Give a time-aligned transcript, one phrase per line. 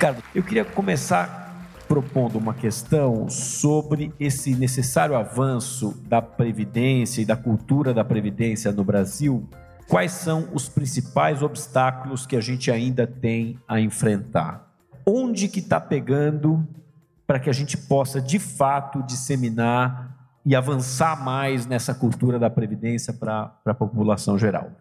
[0.00, 1.54] Ricardo, eu queria começar
[1.86, 8.82] propondo uma questão sobre esse necessário avanço da previdência e da cultura da previdência no
[8.82, 9.46] Brasil.
[9.86, 14.72] Quais são os principais obstáculos que a gente ainda tem a enfrentar?
[15.04, 16.66] Onde que está pegando
[17.26, 23.12] para que a gente possa de fato disseminar e avançar mais nessa cultura da previdência
[23.12, 24.72] para a população geral?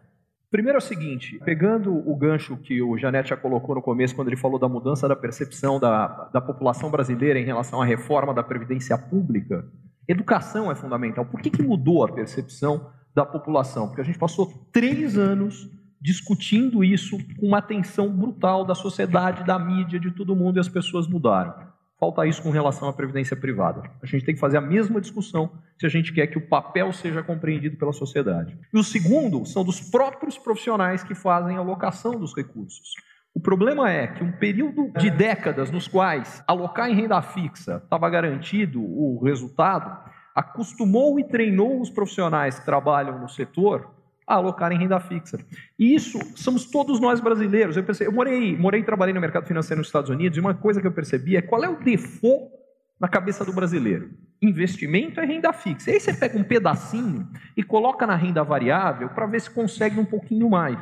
[0.52, 4.30] Primeiro é o seguinte, pegando o gancho que o Janete já colocou no começo, quando
[4.30, 8.42] ele falou da mudança da percepção da, da população brasileira em relação à reforma da
[8.42, 9.68] Previdência Pública,
[10.08, 11.24] educação é fundamental.
[11.24, 13.88] Por que, que mudou a percepção da população?
[13.88, 15.70] Porque a gente passou três anos
[16.02, 20.70] discutindo isso com uma atenção brutal da sociedade, da mídia, de todo mundo, e as
[20.70, 21.54] pessoas mudaram.
[22.00, 23.84] Falta isso com relação à previdência privada.
[24.02, 26.94] A gente tem que fazer a mesma discussão se a gente quer que o papel
[26.94, 28.58] seja compreendido pela sociedade.
[28.74, 32.94] E o segundo são dos próprios profissionais que fazem a alocação dos recursos.
[33.36, 38.10] O problema é que um período de décadas nos quais alocar em renda fixa estava
[38.10, 43.99] garantido o resultado, acostumou e treinou os profissionais que trabalham no setor
[44.36, 45.40] alocar em renda fixa.
[45.78, 47.76] E isso somos todos nós brasileiros.
[47.76, 50.54] Eu, pensei, eu morei, morei e trabalhei no mercado financeiro nos Estados Unidos e uma
[50.54, 52.52] coisa que eu percebi é qual é o default
[53.00, 54.12] na cabeça do brasileiro.
[54.42, 55.90] Investimento é renda fixa.
[55.90, 57.28] Aí você pega um pedacinho
[57.58, 60.80] e coloca na renda variável para ver se consegue um pouquinho mais.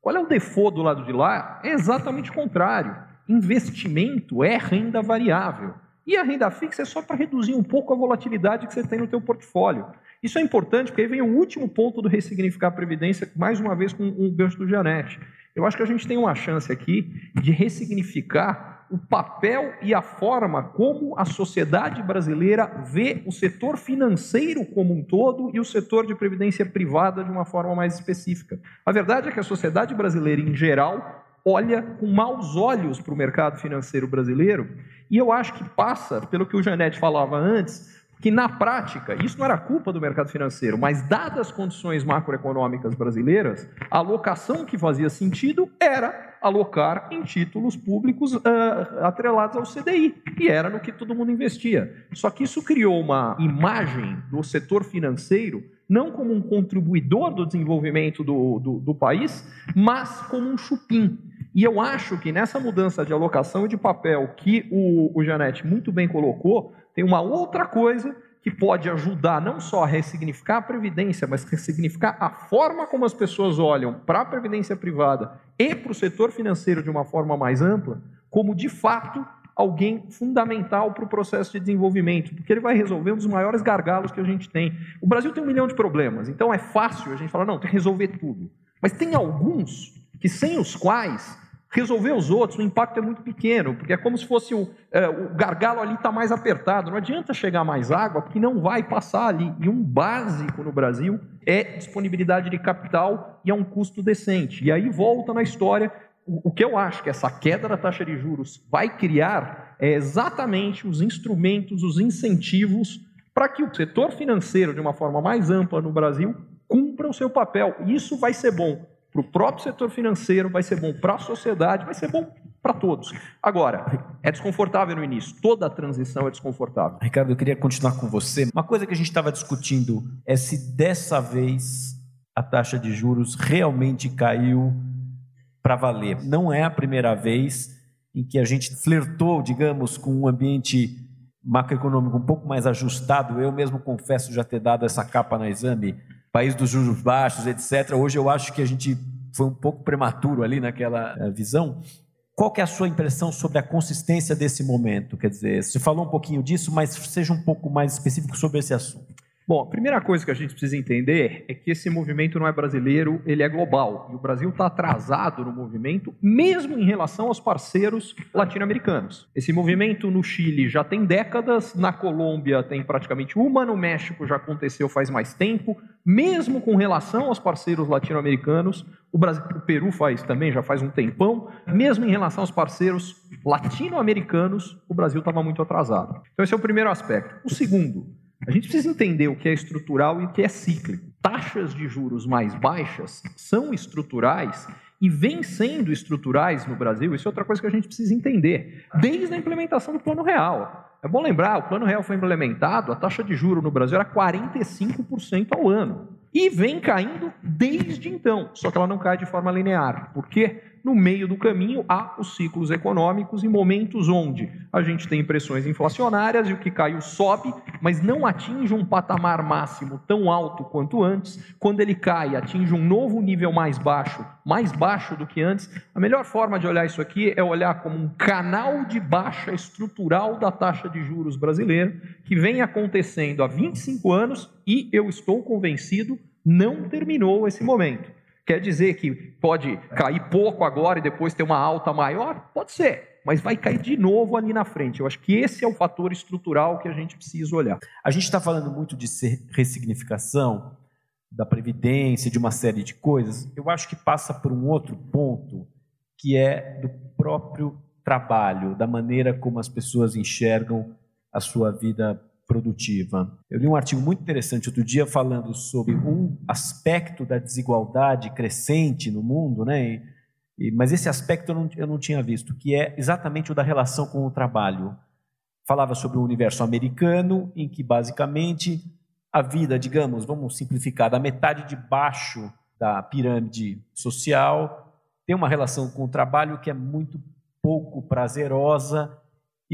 [0.00, 1.60] Qual é o default do lado de lá?
[1.64, 2.94] É exatamente o contrário.
[3.26, 5.74] Investimento é renda variável.
[6.06, 8.98] E a renda fixa é só para reduzir um pouco a volatilidade que você tem
[8.98, 9.86] no teu portfólio.
[10.24, 13.76] Isso é importante, porque aí vem o último ponto do ressignificar a Previdência, mais uma
[13.76, 15.20] vez com o gancho do Janete.
[15.54, 20.00] Eu acho que a gente tem uma chance aqui de ressignificar o papel e a
[20.00, 26.06] forma como a sociedade brasileira vê o setor financeiro como um todo e o setor
[26.06, 28.58] de previdência privada de uma forma mais específica.
[28.86, 33.16] A verdade é que a sociedade brasileira, em geral, olha com maus olhos para o
[33.16, 34.70] mercado financeiro brasileiro,
[35.10, 37.93] e eu acho que passa pelo que o Janete falava antes,
[38.24, 42.94] que na prática, isso não era culpa do mercado financeiro, mas dadas as condições macroeconômicas
[42.94, 48.40] brasileiras, a alocação que fazia sentido era alocar em títulos públicos uh,
[49.02, 52.06] atrelados ao CDI, e era no que todo mundo investia.
[52.14, 58.24] Só que isso criou uma imagem do setor financeiro não como um contribuidor do desenvolvimento
[58.24, 59.46] do, do, do país,
[59.76, 61.18] mas como um chupim.
[61.54, 65.66] E eu acho que nessa mudança de alocação e de papel que o, o Janete
[65.66, 70.62] muito bem colocou, tem uma outra coisa que pode ajudar não só a ressignificar a
[70.62, 75.90] previdência, mas ressignificar a forma como as pessoas olham para a previdência privada e para
[75.90, 81.08] o setor financeiro de uma forma mais ampla, como de fato alguém fundamental para o
[81.08, 84.76] processo de desenvolvimento, porque ele vai resolver um dos maiores gargalos que a gente tem.
[85.00, 87.70] O Brasil tem um milhão de problemas, então é fácil a gente falar, não, tem
[87.70, 88.50] que resolver tudo.
[88.82, 91.38] Mas tem alguns que sem os quais
[91.74, 95.08] resolver os outros, o impacto é muito pequeno, porque é como se fosse o, é,
[95.08, 96.90] o gargalo ali está mais apertado.
[96.90, 99.52] Não adianta chegar mais água, porque não vai passar ali.
[99.60, 104.64] E um básico no Brasil é disponibilidade de capital e é um custo decente.
[104.64, 105.92] E aí volta na história.
[106.24, 109.94] O, o que eu acho que essa queda da taxa de juros vai criar é
[109.94, 113.00] exatamente os instrumentos, os incentivos
[113.34, 116.36] para que o setor financeiro, de uma forma mais ampla no Brasil,
[116.68, 117.74] cumpra o seu papel.
[117.84, 121.84] Isso vai ser bom para o próprio setor financeiro, vai ser bom para a sociedade,
[121.84, 123.12] vai ser bom para todos.
[123.40, 123.86] Agora,
[124.20, 126.98] é desconfortável no início, toda a transição é desconfortável.
[127.00, 128.50] Ricardo, eu queria continuar com você.
[128.52, 131.94] Uma coisa que a gente estava discutindo é se dessa vez
[132.34, 134.74] a taxa de juros realmente caiu
[135.62, 136.20] para valer.
[136.24, 137.70] Não é a primeira vez
[138.12, 140.98] em que a gente flertou, digamos, com um ambiente
[141.44, 143.40] macroeconômico um pouco mais ajustado.
[143.40, 145.94] Eu mesmo confesso já ter dado essa capa na exame
[146.34, 147.94] país dos juros baixos, etc.
[147.94, 148.98] Hoje eu acho que a gente
[149.32, 151.80] foi um pouco prematuro ali naquela eh, visão.
[152.34, 155.16] Qual que é a sua impressão sobre a consistência desse momento?
[155.16, 158.74] Quer dizer, você falou um pouquinho disso, mas seja um pouco mais específico sobre esse
[158.74, 159.13] assunto.
[159.46, 162.52] Bom, a primeira coisa que a gente precisa entender é que esse movimento não é
[162.52, 164.08] brasileiro, ele é global.
[164.10, 169.28] E o Brasil está atrasado no movimento, mesmo em relação aos parceiros latino-americanos.
[169.36, 174.36] Esse movimento no Chile já tem décadas, na Colômbia tem praticamente uma, no México já
[174.36, 175.76] aconteceu faz mais tempo.
[176.06, 180.88] Mesmo com relação aos parceiros latino-americanos, o, Brasil, o Peru faz também, já faz um
[180.88, 181.50] tempão.
[181.66, 183.14] Mesmo em relação aos parceiros
[183.44, 186.22] latino-americanos, o Brasil estava muito atrasado.
[186.32, 187.40] Então, esse é o primeiro aspecto.
[187.44, 188.06] O segundo,
[188.46, 191.04] a gente precisa entender o que é estrutural e o que é cíclico.
[191.22, 194.68] Taxas de juros mais baixas são estruturais
[195.00, 197.14] e vêm sendo estruturais no Brasil.
[197.14, 198.84] Isso é outra coisa que a gente precisa entender.
[199.00, 200.98] Desde a implementação do Plano Real.
[201.02, 204.04] É bom lembrar, o Plano Real foi implementado, a taxa de juro no Brasil era
[204.06, 206.08] 45% ao ano.
[206.32, 210.12] E vem caindo desde então, só que ela não cai de forma linear.
[210.14, 210.62] Por quê?
[210.84, 215.66] No meio do caminho há os ciclos econômicos e momentos onde a gente tem pressões
[215.66, 221.02] inflacionárias e o que caiu sobe, mas não atinge um patamar máximo tão alto quanto
[221.02, 221.42] antes.
[221.58, 225.70] Quando ele cai, atinge um novo nível mais baixo, mais baixo do que antes.
[225.94, 230.38] A melhor forma de olhar isso aqui é olhar como um canal de baixa estrutural
[230.38, 236.18] da taxa de juros brasileira, que vem acontecendo há 25 anos e eu estou convencido
[236.44, 238.10] não terminou esse momento.
[238.46, 242.50] Quer dizer que pode cair pouco agora e depois ter uma alta maior?
[242.52, 245.00] Pode ser, mas vai cair de novo ali na frente.
[245.00, 247.78] Eu acho que esse é o fator estrutural que a gente precisa olhar.
[248.04, 249.06] A gente está falando muito de
[249.50, 250.76] ressignificação
[251.32, 253.50] da previdência, de uma série de coisas.
[253.56, 255.66] Eu acho que passa por um outro ponto
[256.18, 260.94] que é do próprio trabalho, da maneira como as pessoas enxergam
[261.32, 263.36] a sua vida produtiva.
[263.50, 269.10] Eu li um artigo muito interessante outro dia falando sobre um aspecto da desigualdade crescente
[269.10, 270.02] no mundo, né?
[270.58, 273.62] E, mas esse aspecto eu não, eu não tinha visto, que é exatamente o da
[273.62, 274.96] relação com o trabalho.
[275.66, 278.84] Falava sobre o universo americano, em que basicamente
[279.32, 284.84] a vida, digamos, vamos simplificar, da metade de baixo da pirâmide social
[285.26, 287.20] tem uma relação com o trabalho que é muito
[287.62, 289.16] pouco prazerosa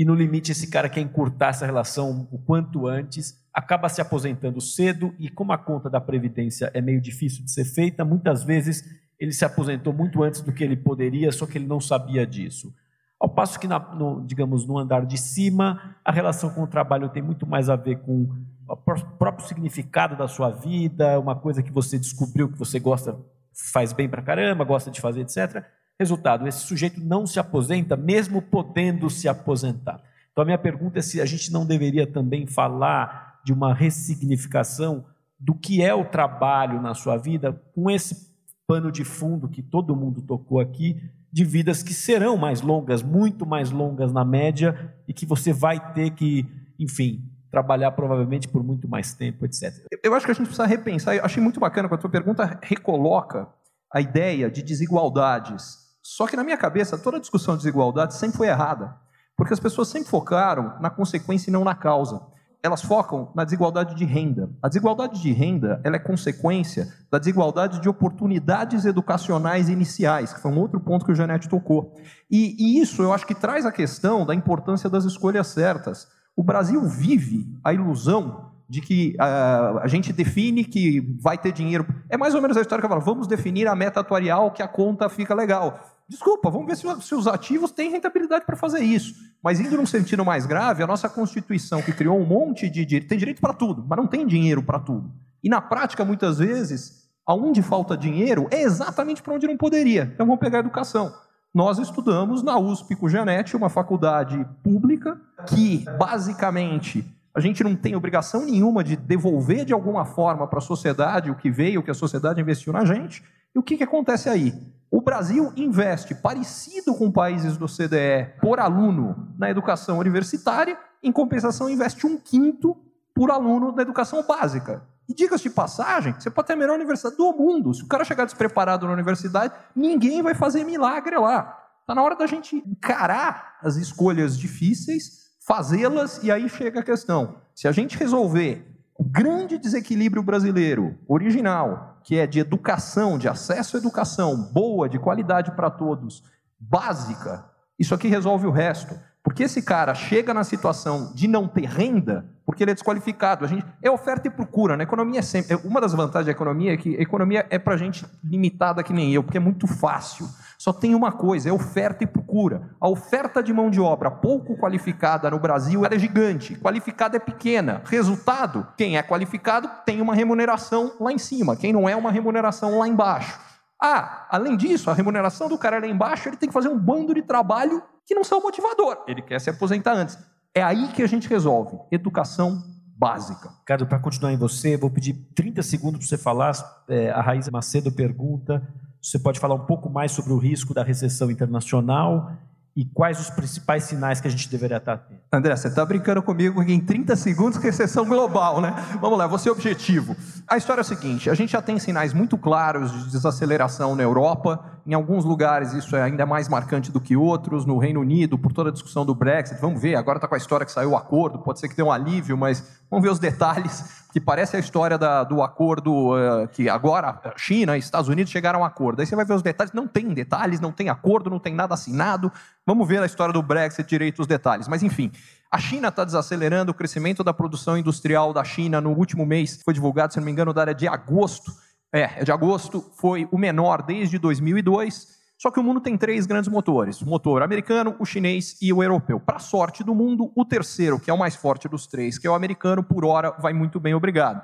[0.00, 4.58] e no limite esse cara quer encurtar essa relação o quanto antes, acaba se aposentando
[4.58, 8.82] cedo e como a conta da previdência é meio difícil de ser feita, muitas vezes
[9.18, 12.74] ele se aposentou muito antes do que ele poderia, só que ele não sabia disso.
[13.20, 17.10] Ao passo que, na, no, digamos, no andar de cima, a relação com o trabalho
[17.10, 18.26] tem muito mais a ver com
[18.66, 18.76] o
[19.18, 23.18] próprio significado da sua vida, uma coisa que você descobriu que você gosta,
[23.52, 25.62] faz bem pra caramba, gosta de fazer, etc.
[26.00, 30.00] Resultado: esse sujeito não se aposenta, mesmo podendo se aposentar.
[30.32, 35.04] Então, a minha pergunta é se a gente não deveria também falar de uma ressignificação
[35.38, 38.30] do que é o trabalho na sua vida, com esse
[38.66, 43.44] pano de fundo que todo mundo tocou aqui, de vidas que serão mais longas, muito
[43.44, 46.46] mais longas na média, e que você vai ter que,
[46.78, 49.84] enfim, trabalhar provavelmente por muito mais tempo, etc.
[50.02, 51.14] Eu acho que a gente precisa repensar.
[51.14, 53.46] Eu achei muito bacana quando a tua pergunta recoloca
[53.92, 58.36] a ideia de desigualdades só que na minha cabeça, toda a discussão de desigualdade sempre
[58.36, 58.96] foi errada,
[59.36, 62.20] porque as pessoas sempre focaram na consequência e não na causa.
[62.60, 64.50] Elas focam na desigualdade de renda.
[64.60, 70.50] A desigualdade de renda ela é consequência da desigualdade de oportunidades educacionais iniciais, que foi
[70.50, 71.94] um outro ponto que o Janete tocou.
[72.28, 76.08] E, e isso eu acho que traz a questão da importância das escolhas certas.
[76.34, 81.86] O Brasil vive a ilusão de que uh, a gente define que vai ter dinheiro.
[82.08, 84.62] É mais ou menos a história que eu falo, vamos definir a meta atuarial que
[84.62, 85.99] a conta fica legal.
[86.10, 89.14] Desculpa, vamos ver se, se os ativos têm rentabilidade para fazer isso.
[89.40, 93.08] Mas indo num sentido mais grave, a nossa Constituição, que criou um monte de direito,
[93.08, 95.08] tem direito para tudo, mas não tem dinheiro para tudo.
[95.40, 100.10] E na prática, muitas vezes, aonde falta dinheiro é exatamente para onde não poderia.
[100.12, 101.14] Então vamos pegar a educação.
[101.54, 105.16] Nós estudamos na USP com Janete, uma faculdade pública
[105.46, 110.62] que basicamente a gente não tem obrigação nenhuma de devolver de alguma forma para a
[110.62, 113.22] sociedade o que veio, o que a sociedade investiu na gente.
[113.54, 114.52] E o que, que acontece aí?
[114.90, 121.70] O Brasil investe, parecido com países do CDE, por aluno na educação universitária, em compensação,
[121.70, 122.76] investe um quinto
[123.14, 124.82] por aluno na educação básica.
[125.08, 127.72] E diga-se de passagem, você pode ter a melhor universidade do mundo.
[127.72, 131.56] Se o cara chegar despreparado na universidade, ninguém vai fazer milagre lá.
[131.80, 135.20] Está na hora da gente encarar as escolhas difíceis
[135.50, 138.64] fazê-las, e aí chega a questão: se a gente resolver
[138.96, 144.98] o grande desequilíbrio brasileiro, original, que é de educação, de acesso à educação boa, de
[144.98, 146.22] qualidade para todos,
[146.58, 148.94] básica, isso aqui resolve o resto.
[149.22, 153.44] Porque esse cara chega na situação de não ter renda, porque ele é desqualificado.
[153.44, 154.76] A gente é oferta e procura.
[154.76, 154.84] Né?
[154.84, 155.56] economia é sempre.
[155.56, 159.12] Uma das vantagens da economia é que a economia é para gente limitada que nem
[159.12, 160.26] eu, porque é muito fácil.
[160.58, 162.70] Só tem uma coisa, é oferta e procura.
[162.80, 167.82] A oferta de mão de obra pouco qualificada no Brasil é gigante, qualificada é pequena.
[167.84, 172.78] Resultado, quem é qualificado tem uma remuneração lá em cima, quem não é uma remuneração
[172.78, 173.38] lá embaixo.
[173.82, 177.14] Ah, além disso, a remuneração do cara lá embaixo, ele tem que fazer um bando
[177.14, 179.04] de trabalho que não são motivador.
[179.06, 180.18] Ele quer se aposentar antes.
[180.52, 181.78] É aí que a gente resolve.
[181.92, 183.50] Educação básica.
[183.60, 186.52] Ricardo, para continuar em você, vou pedir 30 segundos para você falar.
[186.88, 188.66] É, a Raíssa Macedo pergunta
[189.00, 192.32] você pode falar um pouco mais sobre o risco da recessão internacional
[192.76, 195.20] e quais os principais sinais que a gente deveria estar atento?
[195.32, 198.74] André, você está brincando comigo em 30 segundos recessão global, né?
[199.00, 200.14] Vamos lá, você objetivo.
[200.46, 204.02] A história é a seguinte: a gente já tem sinais muito claros de desaceleração na
[204.02, 207.64] Europa Em alguns lugares isso é ainda mais marcante do que outros.
[207.66, 209.94] No Reino Unido, por toda a discussão do Brexit, vamos ver.
[209.96, 211.38] Agora está com a história que saiu o acordo.
[211.38, 214.00] Pode ser que tenha um alívio, mas vamos ver os detalhes.
[214.12, 218.64] Que parece a história da, do acordo uh, que agora China e Estados Unidos chegaram
[218.64, 219.00] a acordo.
[219.00, 219.72] Aí você vai ver os detalhes.
[219.72, 222.32] Não tem detalhes, não tem acordo, não tem nada assinado.
[222.66, 224.66] Vamos ver a história do Brexit direito os detalhes.
[224.66, 225.12] Mas enfim,
[225.50, 229.74] a China está desacelerando o crescimento da produção industrial da China no último mês, foi
[229.74, 231.52] divulgado, se não me engano, da área de agosto.
[231.92, 235.18] É, de agosto foi o menor desde 2002.
[235.36, 238.82] Só que o mundo tem três grandes motores: o motor americano, o chinês e o
[238.82, 239.18] europeu.
[239.18, 242.30] Para sorte do mundo, o terceiro, que é o mais forte dos três, que é
[242.30, 244.42] o americano, por hora vai muito bem, obrigado.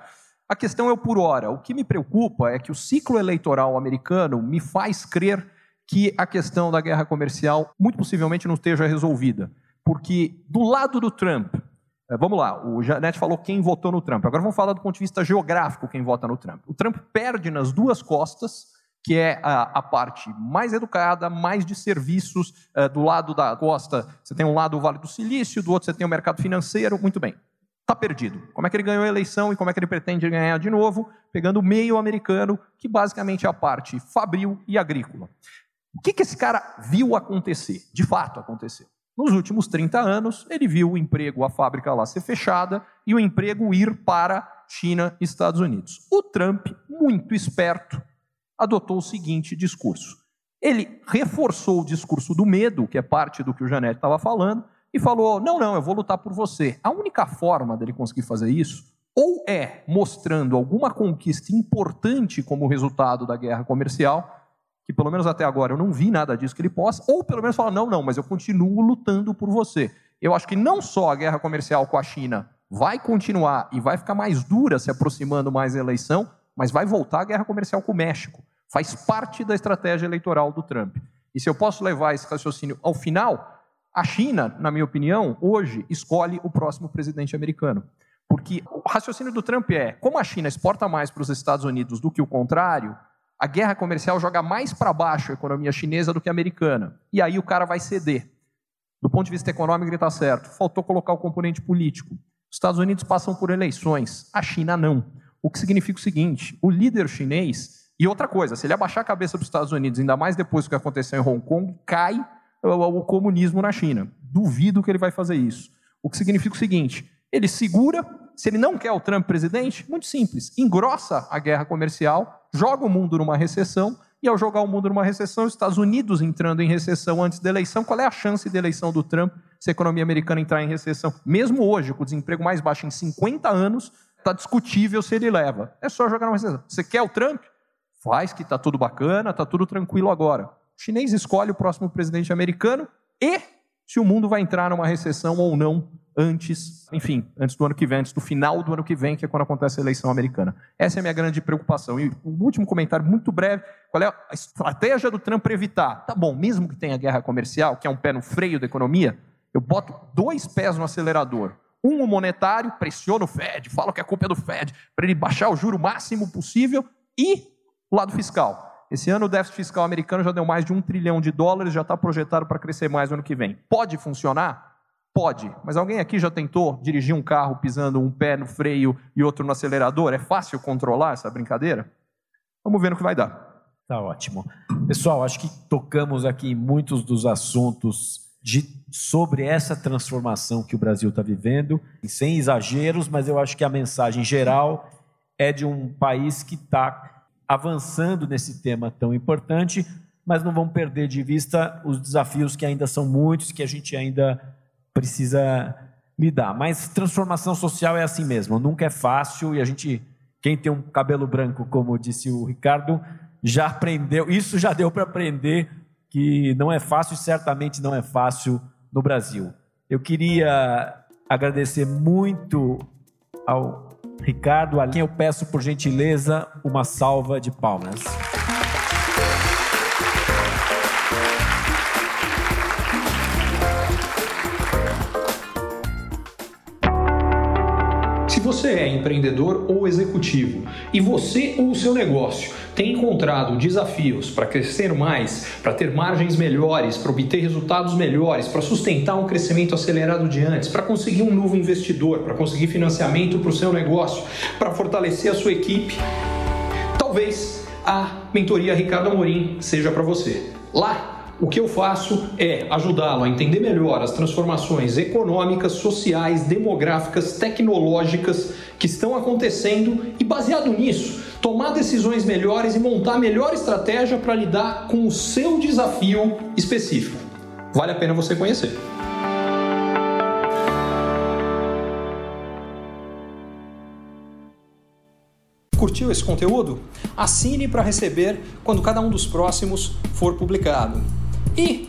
[0.49, 1.51] A questão é o por hora.
[1.51, 5.47] O que me preocupa é que o ciclo eleitoral americano me faz crer
[5.87, 9.51] que a questão da guerra comercial muito possivelmente não esteja resolvida.
[9.85, 11.55] Porque do lado do Trump,
[12.11, 14.25] vamos lá, o Janete falou quem votou no Trump.
[14.25, 16.63] Agora vamos falar do ponto de vista geográfico quem vota no Trump.
[16.67, 18.67] O Trump perde nas duas costas,
[19.03, 22.51] que é a, a parte mais educada, mais de serviços.
[22.77, 25.87] Uh, do lado da costa, você tem um lado o Vale do Silício, do outro
[25.87, 27.01] você tem o mercado financeiro.
[27.01, 27.35] Muito bem.
[27.81, 28.43] Está perdido.
[28.53, 30.69] Como é que ele ganhou a eleição e como é que ele pretende ganhar de
[30.69, 31.09] novo?
[31.33, 35.29] Pegando o meio americano, que basicamente é a parte fabril e agrícola.
[35.97, 37.85] O que, que esse cara viu acontecer?
[37.93, 38.89] De fato aconteceu.
[39.17, 43.21] Nos últimos 30 anos, ele viu o emprego, a fábrica lá ser fechada e o
[43.21, 46.07] emprego ir para China e Estados Unidos.
[46.13, 48.01] O Trump, muito esperto,
[48.59, 50.19] adotou o seguinte discurso.
[50.61, 54.65] Ele reforçou o discurso do medo, que é parte do que o Janete estava falando,
[54.93, 56.79] e falou: não, não, eu vou lutar por você.
[56.83, 63.27] A única forma dele conseguir fazer isso, ou é mostrando alguma conquista importante como resultado
[63.27, 64.36] da guerra comercial,
[64.87, 67.43] que pelo menos até agora eu não vi nada disso que ele possa, ou pelo
[67.43, 69.91] menos falar, não, não, mas eu continuo lutando por você.
[70.23, 73.97] Eu acho que não só a guerra comercial com a China vai continuar e vai
[73.97, 77.93] ficar mais dura se aproximando mais da eleição, mas vai voltar a guerra comercial com
[77.93, 78.43] o México.
[78.73, 80.97] Faz parte da estratégia eleitoral do Trump.
[81.35, 83.61] E se eu posso levar esse raciocínio ao final,
[83.95, 87.85] a China, na minha opinião, hoje escolhe o próximo presidente americano.
[88.29, 92.01] Porque o raciocínio do Trump é: como a China exporta mais para os Estados Unidos
[92.01, 92.97] do que o contrário,
[93.39, 96.99] a guerra comercial joga mais para baixo a economia chinesa do que a americana.
[97.13, 98.31] E aí o cara vai ceder.
[99.03, 100.49] Do ponto de vista econômico, ele está certo.
[100.57, 102.15] Faltou colocar o componente político.
[102.51, 105.05] Os Estados Unidos passam por eleições, a China não.
[105.43, 107.85] O que significa o seguinte: o líder chinês.
[107.99, 110.69] E outra coisa, se ele abaixar a cabeça dos Estados Unidos, ainda mais depois do
[110.69, 112.23] que aconteceu em Hong Kong, cai
[112.63, 114.11] o, comunismo na China.
[114.21, 115.71] Duvido que ele vai fazer isso.
[116.03, 120.07] O que significa o seguinte: ele segura, se ele não quer o Trump presidente, muito
[120.07, 124.89] simples, engrossa a guerra comercial joga o mundo numa recessão, e ao jogar o mundo
[124.89, 128.49] numa recessão, os Estados Unidos entrando em recessão antes da eleição, qual é a chance
[128.49, 131.15] de eleição do Trump se a economia americana entrar em recessão?
[131.25, 135.73] Mesmo hoje, com o desemprego mais baixo em 50 anos, está discutível se ele leva.
[135.81, 136.63] É só jogar numa recessão.
[136.67, 137.41] Você quer o Trump?
[138.03, 140.47] Faz que está tudo bacana, está tudo tranquilo agora.
[140.47, 142.89] O chinês escolhe o próximo presidente americano
[143.23, 143.41] e
[143.87, 147.87] se o mundo vai entrar numa recessão ou não antes, enfim, antes do ano que
[147.87, 150.57] vem, antes do final do ano que vem, que é quando acontece a eleição americana.
[150.79, 152.01] Essa é a minha grande preocupação.
[152.01, 156.07] E o último comentário, muito breve: qual é a estratégia do Trump para evitar?
[156.07, 159.19] Tá bom, mesmo que tenha guerra comercial, que é um pé no freio da economia,
[159.53, 161.53] eu boto dois pés no acelerador.
[161.85, 165.15] Um, o monetário, pressiono o Fed, falo que a culpa é do Fed, para ele
[165.15, 166.85] baixar o juro máximo possível,
[167.19, 167.45] e
[167.91, 168.87] o lado fiscal.
[168.91, 171.83] Esse ano o déficit fiscal americano já deu mais de um trilhão de dólares, já
[171.83, 173.59] está projetado para crescer mais no ano que vem.
[173.69, 174.76] Pode funcionar?
[175.17, 179.25] Pode, mas alguém aqui já tentou dirigir um carro pisando um pé no freio e
[179.25, 180.13] outro no acelerador?
[180.13, 181.91] É fácil controlar essa brincadeira?
[182.63, 183.65] Vamos ver no que vai dar.
[183.89, 184.45] Tá ótimo.
[184.87, 191.09] Pessoal, acho que tocamos aqui muitos dos assuntos de, sobre essa transformação que o Brasil
[191.09, 194.87] está vivendo, sem exageros, mas eu acho que a mensagem geral
[195.39, 199.83] é de um país que está avançando nesse tema tão importante,
[200.27, 203.97] mas não vamos perder de vista os desafios que ainda são muitos, que a gente
[203.97, 204.55] ainda
[204.97, 205.77] precisa
[206.19, 206.55] lidar.
[206.55, 210.03] Mas transformação social é assim mesmo, nunca é fácil e a gente,
[210.41, 212.99] quem tem um cabelo branco, como disse o Ricardo,
[213.43, 215.69] já aprendeu, isso já deu para aprender
[216.09, 218.59] que não é fácil e certamente não é fácil
[218.91, 219.53] no Brasil.
[219.91, 220.95] Eu queria
[221.29, 222.79] agradecer muito
[223.47, 223.91] ao
[224.23, 228.03] Ricardo, a quem eu peço por gentileza uma salva de palmas.
[238.87, 240.63] É empreendedor ou executivo
[240.93, 246.37] e você ou o seu negócio tem encontrado desafios para crescer mais, para ter margens
[246.37, 251.35] melhores, para obter resultados melhores, para sustentar um crescimento acelerado de antes, para conseguir um
[251.35, 254.23] novo investidor, para conseguir financiamento para o seu negócio,
[254.59, 255.95] para fortalecer a sua equipe,
[256.99, 260.51] talvez a mentoria Ricardo Amorim seja para você.
[260.75, 267.33] Lá o que eu faço é ajudá-lo a entender melhor as transformações econômicas, sociais, demográficas,
[267.33, 274.19] tecnológicas que estão acontecendo e, baseado nisso, tomar decisões melhores e montar a melhor estratégia
[274.19, 277.17] para lidar com o seu desafio específico.
[277.75, 278.77] Vale a pena você conhecer.
[285.77, 286.81] Curtiu esse conteúdo?
[287.17, 291.03] Assine para receber quando cada um dos próximos for publicado.
[291.57, 291.89] E